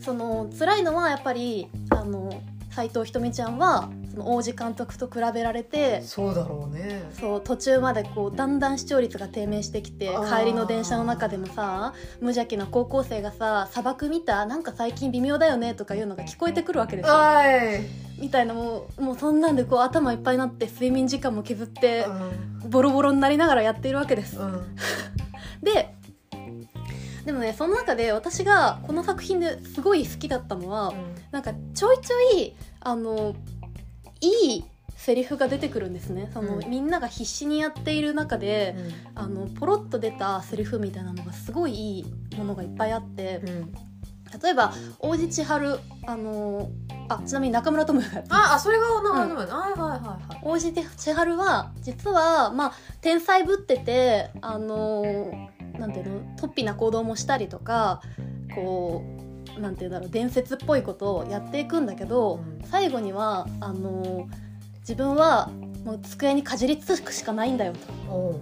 [0.00, 7.10] その辛いのはやっぱりあの斎藤ひとみちゃんはその王子監督と比べられてそうだろうね。
[7.18, 17.14] そう途中までこうだんだん視聴率が低迷してきて帰りの電車の中でもさ無邪気な高校生がさ「砂漠見たなんか最近微妙だよね」とかいうのが聞こえてくるわけですよ。
[17.14, 17.80] はい。
[18.20, 22.06] みたいなもうもうそんなんでこう頭いっぱいになって睡眠時間も削って
[22.64, 24.36] うボロボロになりながらやっているわけです。
[24.36, 24.76] んうん。
[25.64, 25.94] で
[27.24, 30.92] でもねその中で私がこの作品ですごい好きだったのは、
[31.30, 33.34] なんかちょいちょいあの
[34.22, 34.64] いい
[34.96, 36.30] セリフが出てくるんですね。
[36.32, 36.70] その、うん。
[36.70, 38.76] みんなが必死にやっている中で、
[39.14, 43.48] あのポロッと出たセリフみたいなのがすごいいいものがいっぱいあってうん。
[43.48, 43.74] うん
[44.42, 46.70] 例えば大路千春あの
[47.08, 49.46] あちなみに中村智也ああそれが名前の前。
[49.46, 50.40] はいはいはいはい。
[50.42, 55.04] 大路千春は実はまあ天才ぶっててあの
[55.78, 58.00] なんていうの突飛な行動もしたりとか
[58.54, 62.66] こうなんていうんだろう伝説っぽいことをやっていくんだけど、うん。
[62.66, 64.28] 最後にはあの
[64.80, 65.50] 自分は
[65.84, 67.72] もう机にかじりつくしかないんだよ
[68.06, 68.40] と。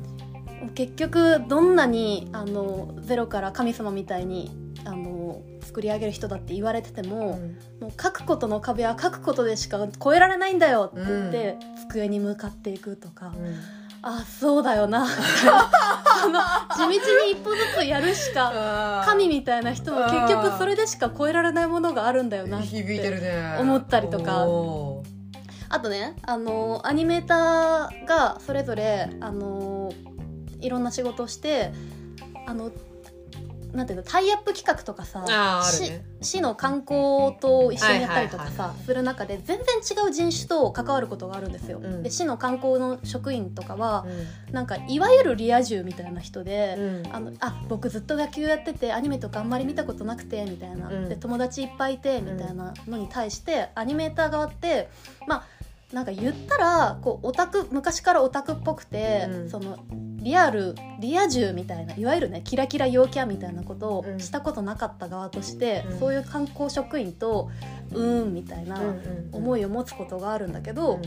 [0.75, 4.51] 結局どんなにあのゼロから神様みたいに
[4.85, 7.39] あの作り上げる人だって言われてても、
[7.81, 11.57] もう書くことの壁は書くことでしか越えられないんだよって言って、
[11.89, 13.33] 机に向かっていくとか、
[14.03, 15.07] あそうだよな。
[15.07, 16.41] その
[16.75, 24.47] 地道に一歩ずつやるしか神みたいな人も結局それでしか超えられないものがあるんだよなって思ったりとか。
[25.73, 29.93] あとねあのアニメーターがそれぞれあの
[30.61, 31.73] いろんな仕事をして
[32.47, 32.73] あの
[33.73, 36.05] なんていうのタイアップ企画とかさね。
[36.23, 41.81] 市の観光と一緒にやったりとかさする中で全然違う人種と関わることがあるんですよ。
[41.83, 42.03] うん。
[42.03, 44.07] で市の観光の職員とかは
[44.51, 46.75] うなんかいわゆるリア充みたいな人で。
[46.75, 47.15] ん。
[47.15, 51.09] あのあ僕ずっと野球やっててアニメとかあんまり見たことなくてみたいな、うん。
[51.09, 54.89] で友達いっぱいいてみたいなのに対して、アニメーター側って
[55.27, 55.45] まあ
[55.93, 59.51] なんか言ったらこうオタク昔からオタクっぽくて、うん。
[59.51, 59.79] その
[60.23, 64.21] リアルリア充みたいないわゆるねキラキラ陽キャみたいなことをうん。
[64.21, 65.99] したことなかった側として、うん。
[65.99, 67.51] そういう観光職員と
[67.93, 68.81] うーんみたいな
[69.33, 71.01] 思いいを持つことがあるんだけど、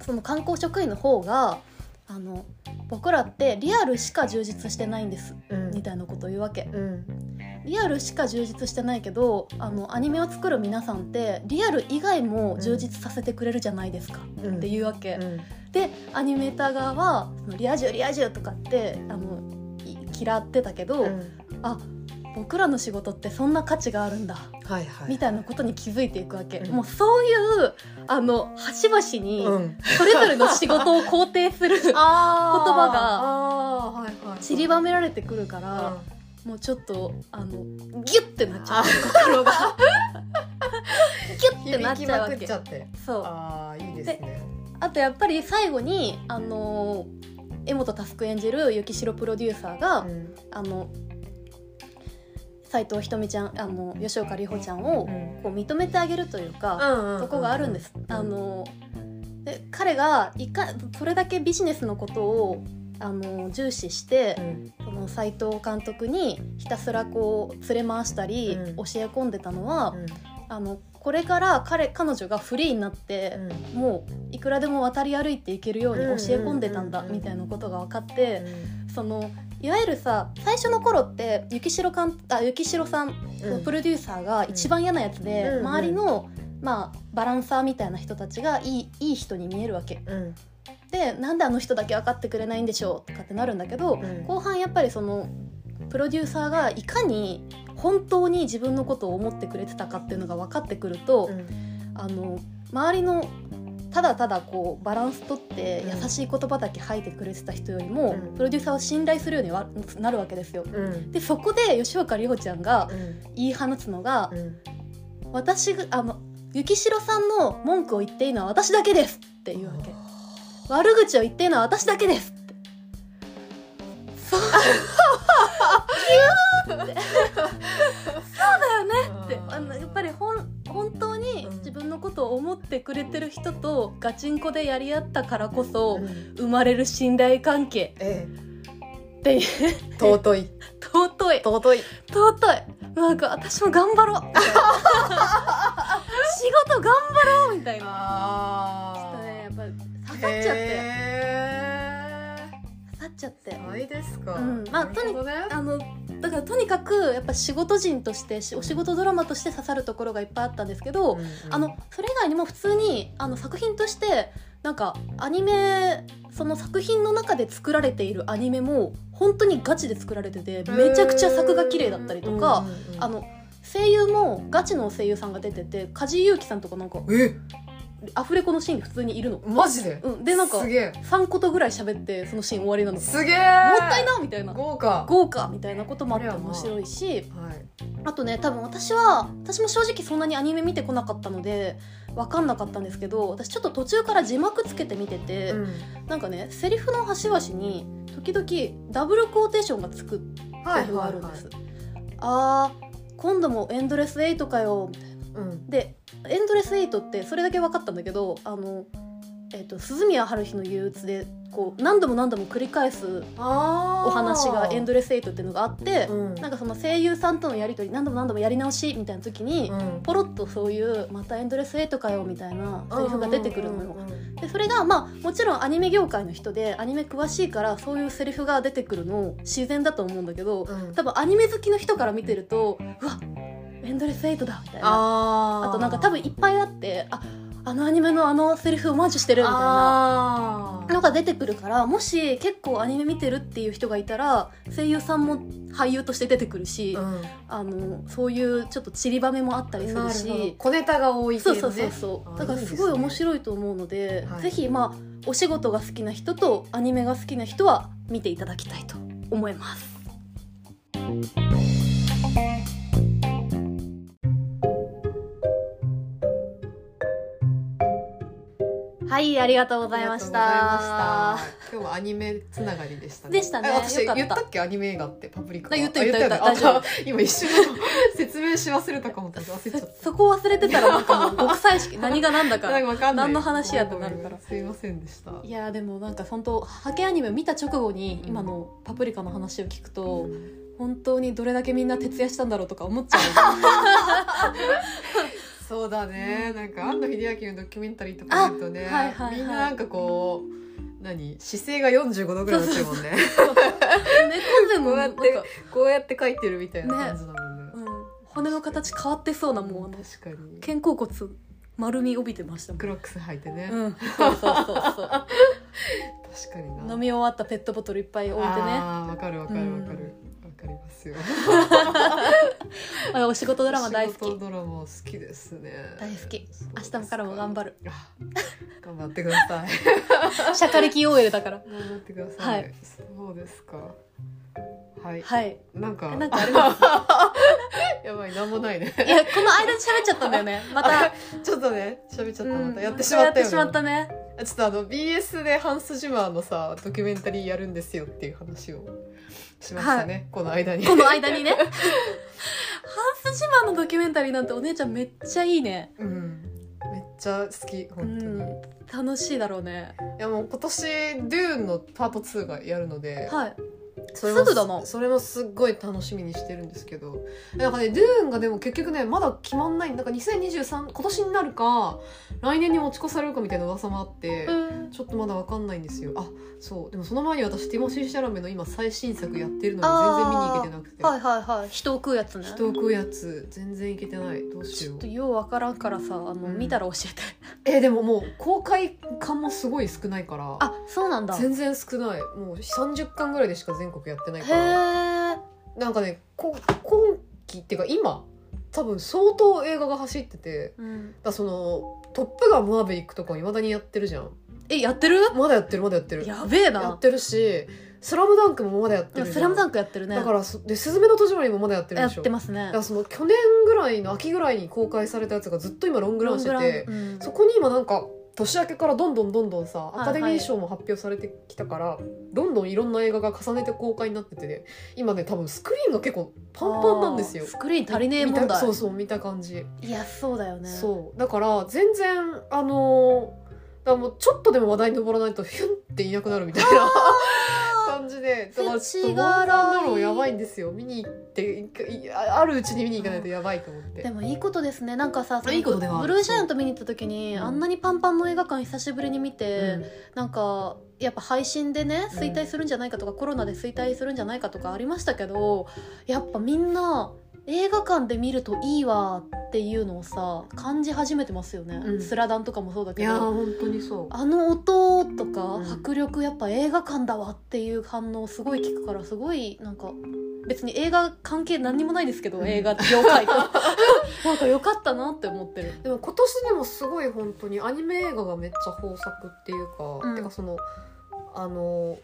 [0.00, 1.58] その観光職員の方が
[2.10, 2.46] あの
[2.88, 5.34] 僕らってリアルしか充実してないんです。
[5.74, 6.68] みたいなことを言うわけ。
[6.72, 7.04] うん。
[7.66, 14.56] リアルしか充実してないけどあのアニメを作る皆さんってリアル以外も充実させてくれるじゃないですか、うん。
[14.56, 15.40] っていうわけ、うん。
[15.70, 19.42] でアニメーター側はリア充リア充とかってあの
[19.84, 21.22] い嫌ってたけど、うん。
[21.62, 21.78] あ
[22.38, 24.36] 僕らの仕事ってそんな価値があるんだ。
[24.64, 25.08] はいはい。
[25.08, 26.72] みたいなことに気づいていくわけ、うん。
[26.72, 27.74] もうそういう
[28.06, 29.78] あの端々にうん。
[29.82, 32.00] それぞれの仕事を肯定する 言葉
[32.92, 34.38] がはいはい。
[34.40, 35.96] 散りばめられてくるから、
[36.44, 37.64] もうちょっとあの
[38.04, 38.78] ギュッてなっちゃう。
[38.78, 39.52] あ心が。
[41.40, 42.46] ギュッてなっちゃうわけ。
[42.46, 42.86] ちゃって。
[43.04, 43.22] そう。
[43.24, 44.42] ああいいですね。
[44.78, 47.04] あとやっぱり最後にあの
[47.66, 50.34] 江本佑演じる雪城プロデューサーが、うん。
[50.52, 50.88] あの
[52.68, 55.42] 斎藤ひとみちゃんあの吉岡里帆ちゃんをうん。
[55.42, 57.92] こう認めてあげるというか、うんうんとこがあるんです。
[58.08, 58.64] あの
[59.44, 60.66] で彼がいか
[60.98, 62.64] それだけビジネスのことを
[63.00, 64.72] あの重視してう、ん。
[64.84, 68.76] その斎藤監督にひたすらこう連れ回したり、うん。
[68.76, 70.06] 教え込んでたのは、うん
[70.48, 73.38] あのこれから彼彼女がフリーになって、
[73.74, 77.04] もういくらでも渡り歩いていけるように教え込んでたんだうん。
[77.06, 78.44] うんうんうんみたいなことが分かって、
[78.94, 79.30] その
[79.60, 83.08] いわゆるさ最初の頃って雪城かんあ雪城さん
[83.42, 83.64] うん。
[83.64, 85.66] プロデューサーが一番嫌なやつで、うん。
[85.66, 86.28] 周りの、
[86.60, 90.02] まあ、バランサーみたいな人たちがいいいい人に見えるわけ。
[90.06, 90.34] うん。
[90.90, 94.24] でなんであの人だけ分かってくれないんでしょうとかってなるんだけど、うん。
[94.24, 95.28] 後半やっぱりその
[95.90, 101.30] プロデューサーがいかに本当に自分のことを思ってくれてたかっていうのが分かってくると、
[101.94, 102.38] あの
[102.72, 103.24] 周りの
[103.90, 108.34] ただただこうバランスとってうん優しい言葉だけ吐いてくれてた人よりも、うん。
[108.34, 109.66] プロデューサーを信頼するようには
[109.98, 110.64] なるわけですよ。
[110.64, 111.12] うん。
[111.12, 113.34] でそこで吉岡里帆ちゃんがうん。
[113.34, 114.56] 言い放つのがうん
[115.32, 116.20] 「私があの
[116.52, 119.94] 雪城さんの文句を言っていいのは私だけです」っていうわけ。
[120.68, 122.54] 悪口を言っていいのは私だけですって。
[124.30, 124.40] そう
[126.66, 127.06] ギューってそう
[128.60, 128.94] だよね
[129.24, 129.38] って。
[129.48, 130.36] あのやっぱりほん
[130.68, 131.58] 本当にうん。
[131.58, 136.34] 自分のことを思ってくれてる人とガチンコでやり合ったからこそうん。
[136.36, 138.26] 生まれる信頼関係え
[139.18, 139.40] っていう。
[139.40, 139.42] え
[139.98, 140.48] 尊い。
[140.80, 141.40] 尊い。
[141.42, 141.82] 尊い。
[142.08, 142.62] 尊い。
[142.94, 144.30] なんか私も頑張ろう 仕
[146.66, 146.98] 事頑張
[147.48, 147.84] ろうみたいな
[153.88, 154.34] ですか？
[154.34, 154.64] うん。
[154.70, 155.78] まあなるほどねあの
[156.20, 161.26] だからとにかくやっぱ仕事人としてしお仕事ドラマとして刺さるところがいっぱいあったんですけど、うんうん。
[161.50, 164.30] あのそれ以外にも普通にあの作品として
[164.62, 172.64] なんかアニメその作品の中で作られているアニメも本当にガチで作られててめちゃくちゃ作が綺麗だったりとか、
[173.00, 173.24] あの
[173.72, 177.36] 声優もガチの声優さんが出てて梶井裕貴さんとかなんかえ？
[178.14, 179.40] アフレコのシーンで普通にいるの。
[179.46, 180.00] マジで？
[180.04, 180.92] うん、でなんかすげえ。
[181.02, 182.98] 3ことぐらい喋ってそのシーン終わりなの。
[182.98, 183.34] もっすげえ。
[183.34, 184.52] たいなみたいな。
[184.52, 185.04] 豪華。
[185.08, 187.06] 豪華みたいなこともあって面白いし。
[187.06, 187.66] はい。
[188.04, 191.76] あとね多分私は私も正直そんなにアニメ見てこなかったので
[192.14, 195.68] 分かんなかったんですけど私ちょっと途中から字幕つけて見てて、うん。
[196.06, 200.20] なんかねセリフの端々に時々ダブルクォーテーションがつく
[200.74, 201.48] セリフがあるんです。
[202.18, 205.07] あー今度もエンドレス8かよみたいな
[205.38, 205.70] うん。
[205.70, 205.96] で
[206.28, 208.84] エンドレス8ってそれだけ分かったんだけどあの、
[209.54, 213.40] えっと鈴宮春日の憂鬱でこう何度も何度も繰り返すお
[214.10, 216.34] 話がエンドレス8っていうのがあって、うん。
[216.36, 220.02] なんかその声優さんとのやり取り何度も何度もやり直しみたいな時に、うん。
[220.02, 223.96] ポロッとそういう「またエンドレス8かよ」みたいなセリフが出てくるのよ。
[224.40, 230.94] でそれがまあもちろんアニメ業界の人でアニメ詳しいからそういうセリフが出てくるの自然だと思うんだけどうん。
[230.94, 233.18] 多分アニメ好きの人から見てるとうわ
[233.88, 234.88] エンドレス8だみたいな。
[235.64, 237.20] あとなんか多分いっぱいあってあ
[237.64, 240.86] あのアニメのあのセリフオマージュしてるみたいな。
[240.88, 245.36] のが出てくるからもし結構アニメ見てるっていう人がいたら声優さんも
[245.72, 247.22] 俳優として出てくるし、うん。
[247.48, 250.54] あのそういうちょっと散りばめもあったりするし。
[250.58, 252.34] 小ネタが多いそうそうそうそう。
[252.34, 254.42] あだからすごい面白いと思うのではい。
[254.42, 258.96] ぜひまあお仕事が好きな人とアニメが好きな人は見ていただきたいと
[259.30, 259.98] 思います。
[269.08, 271.38] はい、ありがとうございました。
[271.72, 273.38] 今日はアニメつながりでしたね。
[273.38, 273.70] でしたね。
[273.70, 274.60] え私言ったっけ？
[274.60, 275.74] アニメ映画ってパプリカ。
[275.74, 276.04] 言った。
[276.04, 277.48] 言った言った今一瞬
[278.16, 279.32] 説明し忘れたかも。
[280.02, 281.96] そこ忘れてたらなんかもう極彩色。
[282.02, 282.68] 何が何だか。
[283.14, 284.38] 何の話やってなるから。
[284.38, 285.32] すいませんでした。
[285.42, 290.28] いやーでもなんか本当ハケアニメ見た直後に今のパプリカの話を聞くと、
[290.78, 293.18] 本当にどれだけみんな徹夜したんだろうとか思っちゃ
[295.68, 299.36] そうだね、なんか庵野秀明のドキュメンタリーとか見るとね、あはいはいはい。
[299.36, 301.36] みんななんかこう何？
[301.38, 303.10] 姿勢が45度ぐらいになってるもんね。
[303.10, 307.72] う猫背もこうやってなんか、こうやって描いてるみたいな感じだもんね。
[307.74, 307.86] うん、
[308.24, 310.60] 骨の形変わってそうなもうあの確かに。
[310.60, 311.10] 肩甲骨
[311.76, 312.78] 丸み帯びてましたもん。
[312.78, 314.74] クロックス履いてね、うん、そうそうそうそう。
[314.96, 316.94] 確かにな。
[316.94, 318.56] 飲み終わったペットボトルいっぱい置いてね。
[318.56, 320.14] わかるわかるわかる。
[320.14, 320.27] わ、
[320.58, 321.14] かりますよ。
[323.14, 325.72] あ お仕事ドラマ大好仕事きドラマ好きですね。
[326.00, 326.48] 大好き。
[326.76, 327.76] 明日からも頑張る。
[327.86, 328.10] あ
[328.82, 329.68] 頑張ってください。
[330.56, 331.62] シャカリキ OL だから。
[331.66, 332.74] 頑張ってください、はい。
[332.82, 333.76] そうですか。
[335.02, 335.56] はい、はい。
[335.74, 336.16] なんか。
[336.16, 336.82] なんかあります？
[338.04, 338.86] やばいなんもないね。
[338.86, 340.62] いやこの間に喋っちゃったんだよね。
[340.74, 342.68] また、ちょっとね喋っちゃった、うん。
[342.70, 343.40] またやってしまったよね。
[343.40, 344.10] やってしまったね。
[344.44, 348.84] ちょっとあの BS でハンス・ジマーのさドキュメンタリーやるんですよっていう話を
[349.60, 350.86] しましたね、この間に。
[350.86, 351.52] この間にね。
[351.52, 351.66] ハン
[353.34, 355.92] ス・ジマーのドキュメンタリーなんてお姉ちゃんめっちゃいいね。
[355.98, 356.42] うん。
[356.92, 358.40] めっちゃ好きう本当に、ん。
[358.40, 358.44] い
[358.92, 359.94] 楽しいだろうね。
[360.18, 360.82] やもう今年
[361.28, 363.56] 「ドゥーン」のパート2がやるので、はい
[364.20, 364.86] それもすぐだな。
[364.86, 367.24] それもすっごい楽しみにしてるんですけど。
[367.56, 369.94] なんかね「ドゥーン」がでも結局ねまだ決まんない。
[369.94, 371.98] なんか2023今年になるか
[372.40, 374.90] 来年に持ち越されるかみたいな噂もあって、うん。
[374.90, 376.12] ちょっとまだわかんないんですよ。
[376.16, 376.26] あ
[376.60, 376.90] そう。
[376.90, 381.68] でもその前に私ティモシー・シャラメの今最新作やってるのに全然見に行けてなくて、はいはいはい。
[381.68, 382.44] 人を食うやつね。
[382.44, 383.46] 人を食うやつ。
[383.50, 384.48] 全然いけてない。
[384.50, 384.94] どうしよう。
[384.94, 386.58] ちょっとようわからんからさあの、うん。
[386.58, 387.76] 見たら教えて。
[387.76, 390.56] えでももう公開感もすごい少ないから。
[390.60, 391.36] あそうなんだ。
[391.36, 392.20] へ全然少ない。
[392.20, 395.32] もう30巻ぐらいでしか全国やってないから。
[395.32, 397.16] えなんかねこ今
[397.46, 398.24] 期っていうか今
[398.72, 400.74] 多分相当映画が走ってて。
[400.78, 404.30] うん、だその「トップガンマーヴェリック」とかいまだにやってるじゃん。
[404.68, 405.20] えやってる？
[405.34, 406.26] まだやってるまだやってる。
[406.26, 407.66] やべえやなってるし
[408.00, 410.16] 「スラムダンクもまだやってるスラムダンクやってるね。
[410.16, 412.22] だからそで「すずめの戸締まり」もまだやってるやっでしょ。
[412.22, 412.66] てますね。
[412.66, 417.18] だからその去年ぐらいの秋ぐらいに公開されたやつがずっと今ロングランしててうん。
[417.20, 418.06] そこに今なんか
[418.38, 421.98] 年明けからどんどんどんどんさいアカデミー賞も発表されてきたから、
[422.32, 424.64] どんどんいろんな映画が重ねて公開になっててね
[424.96, 427.44] 今ね多分スクリーンが結構パンパンなんですよ。
[427.44, 430.68] スクリーン足りねえ見問題たそうそう見た感じ、いやそうだよね。
[430.68, 431.18] そう。
[431.18, 432.18] だから全然
[432.50, 433.48] あのー
[433.88, 436.68] だもうちょっとでも話題に上らないとヒュンっていなくなるみたいな
[438.08, 440.72] 感じでだからちょっとモーローやばいんですよ。
[440.72, 444.02] 見に行っていああるうちに見に行かないとやばいと思って。
[444.02, 444.96] でもいいことですね。
[444.96, 447.42] なんかさそのいいことではブルージャイアント見に行った時に、うん。
[447.42, 449.84] あんなにパンパンの映画館久しぶりに見て、うん。
[450.14, 452.18] なんかやっぱ配信でねうん。
[452.18, 455.66] 衰退するんじゃないかとか、コロナで衰退するんじゃないかとかありましたけど
[456.06, 457.12] やっぱみんな
[457.50, 462.02] 映画館で見るといいわっていうのをさ感じ始めてますよね、うん。
[462.02, 463.08] スラダンとかもそうだいけど。
[463.10, 464.06] やー本当にそう。
[464.10, 465.72] あの音とかうん。
[465.72, 469.92] 迫力やっぱ映画館だわっていう反応すごい聞くからすごいなんか
[470.46, 472.46] 別に映画関係何にもないですけど、うん。
[472.46, 473.32] 映画業界と。
[474.24, 475.82] なんか良かったなって思ってる。
[475.82, 480.16] でも今年でもすごい本当にアニメ映画がめっちゃ豊作っていうか、うん。
[480.16, 480.58] てかその
[481.34, 481.98] あの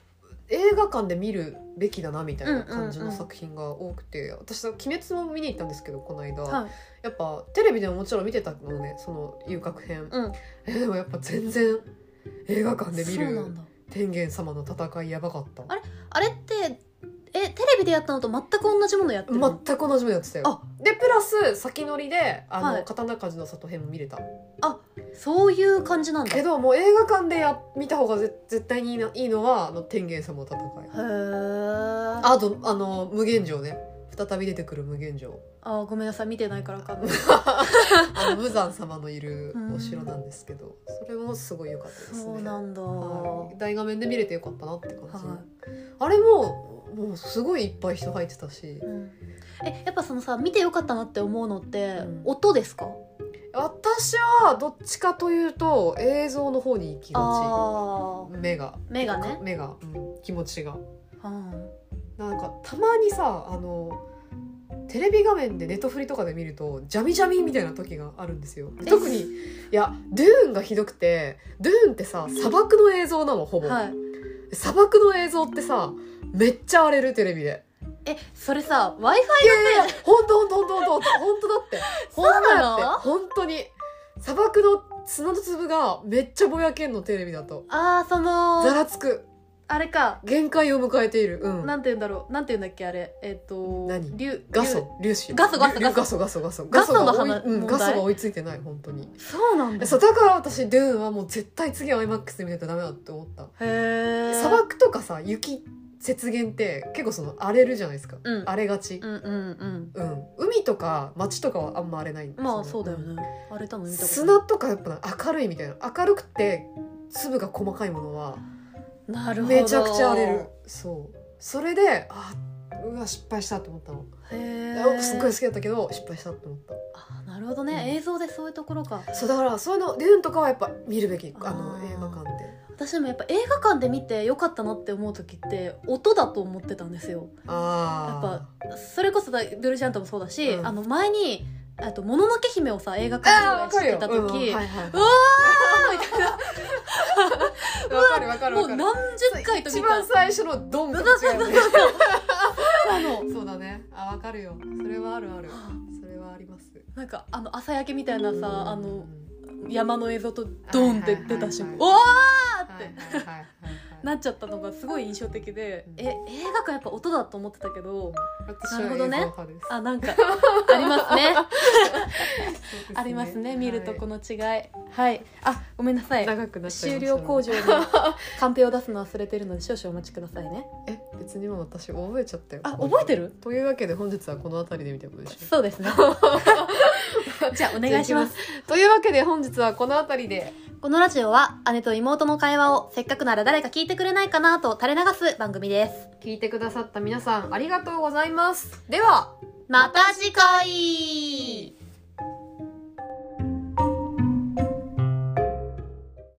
[0.54, 6.70] 映画館で見るべきだなみたいな感じの作品が多くて、私は「鬼滅」も見に行ったんですけどこの間、はい
[7.02, 10.32] やっぱテレビでももちろん見てたのねその遊郭編、うん。
[10.64, 11.76] えでもやっぱ全然
[12.48, 13.54] 映画館で見る
[13.90, 15.64] 天元様の戦いやばかった。
[15.64, 15.66] あ
[16.10, 16.80] あれって
[17.34, 20.44] えテレビでやったのと全く同じものやってるの、全く同じものやってたよ。
[20.46, 20.82] あ。
[20.82, 22.84] でプラス先乗りであの、はい。
[22.84, 24.18] 刀鍛冶の里編も見れた
[25.14, 26.34] そういう感じなんだ。
[26.36, 30.60] へけどもう映画館でや見た方がぜ絶対にいいないいのはあの天元様の戦い。
[30.96, 33.78] えああとあの無限城ね。
[34.16, 36.26] 再び出てくる無限城あごめんなさい。
[36.28, 37.10] 見てないからわかんない。
[38.14, 42.22] あの無惨様のいるお城なんですけどそれもすごい良かったですね。
[42.22, 43.58] そうなんだ、はい。
[43.58, 45.38] 大画面で見れてよかったなって感じ、は
[45.98, 48.78] あれももうすごいいっぱい人入ってたし。
[48.82, 49.10] うん。
[49.64, 52.22] えやっぱそのさ見てよかったなって思うのって、うん。
[52.24, 52.86] 音ですか？
[53.54, 58.78] 私はどっちかというと映像の方に行きがあち目が。
[58.88, 59.38] 目がね。
[59.42, 60.22] 目が、うん。
[60.22, 60.76] 気持ちが。
[61.22, 61.84] あ、うん
[62.16, 63.90] なんかたまにさあの
[64.88, 68.70] テレビ画面でネトフリとかで見るとジャミジャミみたいな時があるんですよ。
[68.80, 68.84] え。
[68.84, 69.26] 特にい
[69.72, 73.92] やドゥーンがひどくてドゥーンってさ砂漠の映像なのほぼ、はい。
[74.52, 75.92] 砂漠の映像ってさ
[76.32, 77.64] めっちゃ荒れるテレビで
[78.06, 81.80] えそれさ w i f いやいやいや本当本当本当本当本当だって。
[82.14, 82.76] そうなの？
[82.76, 83.66] 本当だって本当に。
[84.20, 87.64] 砂砂漠の砂の粒がめっちゃぼやけんのテレビだと。
[87.68, 89.26] ああそのざらつく。
[89.66, 90.20] あれか。
[90.24, 91.40] 限界を迎えている。
[91.42, 91.66] うん。
[91.66, 92.32] なんて言うんだろう。
[92.32, 93.14] なんて言うんだっけあれ。
[93.22, 94.14] えっ、と何？
[94.16, 95.34] 竜ガソ粒子？
[95.34, 96.18] ガソガソ粒ガソ。
[96.18, 96.66] ガソガソガソ。
[96.66, 99.08] ガソのが追ガソが追いついてない本当に。
[99.16, 99.86] そうなんだ。
[99.86, 103.44] そうだから私デューンはもう絶対次は IMAX で見ないとダメだって思った。
[103.64, 105.64] へえ砂漠とかさ雪
[106.06, 108.42] 雪原って結構その荒れるじゃないですか、うん。
[108.46, 110.02] 荒れがち、うんうんうん。
[110.02, 110.24] うん。
[110.36, 113.22] 海とか街とかはあんま荒れないんですまあそうだよね。
[113.50, 115.76] あれ多分見たこと砂とかやっぱ明るいみたいな。
[115.96, 116.66] 明るくて
[117.10, 118.36] 粒が細かいものは
[119.06, 119.54] なるほど。
[119.54, 120.46] めちゃくちゃ荒れる。
[120.66, 121.16] そう。
[121.38, 122.34] それであ
[122.84, 124.04] うわ失敗したって思ったの。
[124.32, 126.58] へえすっごい好きだったけど失敗したって思っ
[126.94, 127.80] あなるほどね、うん。
[127.96, 129.02] 映像でそういうところか。
[129.04, 132.54] たそうだからそういうのデューンとかはやっぱ見るべきあの映画館で。
[132.70, 137.28] 私でもやっぱ映画館で見てよかったなって思う時って音だと思ってたんですよ。
[137.48, 138.46] あ
[138.94, 140.66] それこそだドルジャントもそうだし、うん。
[140.66, 141.44] あの前に
[141.76, 144.90] あともののけ姫をさ映画館で知ってた時、うんはいはいはい。
[144.92, 144.96] う
[147.94, 148.82] わわかるわかるもうわかる。
[148.84, 151.06] 何十回と見一た番最初のドンが違う
[151.48, 151.58] ね
[152.94, 153.22] あの。
[153.32, 153.84] そうだね。
[153.92, 154.56] あわかるよ。
[154.60, 155.48] それはあるある。
[156.00, 156.70] それはあります。
[156.94, 158.68] なんかあの朝焼けみたいなさ、うん。
[158.68, 159.04] あの
[159.68, 166.06] 山の映像とドンって出た瞬間、はおーはいってなっちゃったのがすごい印象的で、うん。
[166.06, 168.12] え映画館やっぱ音だと思ってたけど、
[168.46, 169.32] 私なるほどね。
[169.70, 171.34] あなんかありますね。
[172.94, 174.38] ありますね見るとこの違い。
[174.90, 175.24] はい。
[175.42, 176.26] あごめんなさい。
[176.26, 177.60] 長くなっちゃい終了工場に
[178.38, 180.66] カンペを出すの忘れてるので少々お待ちくださいね。
[180.86, 182.62] え別にもう私覚えちゃったよ。
[182.64, 183.32] あ覚えてる？
[183.40, 185.88] というわけで本日はこの辺りで見てもいいでしょそうですね
[187.54, 188.34] じゃあお願いします。
[188.66, 190.52] というわけで本日はこの辺りで。
[190.80, 196.08] このラジオは姉と妹の会話をせっかくなら誰か聞いてくれないかなと垂れ流す番組です。
[196.22, 198.82] 聞いてくださった皆さんありがとうございます。
[198.90, 199.32] では
[199.66, 201.83] また次回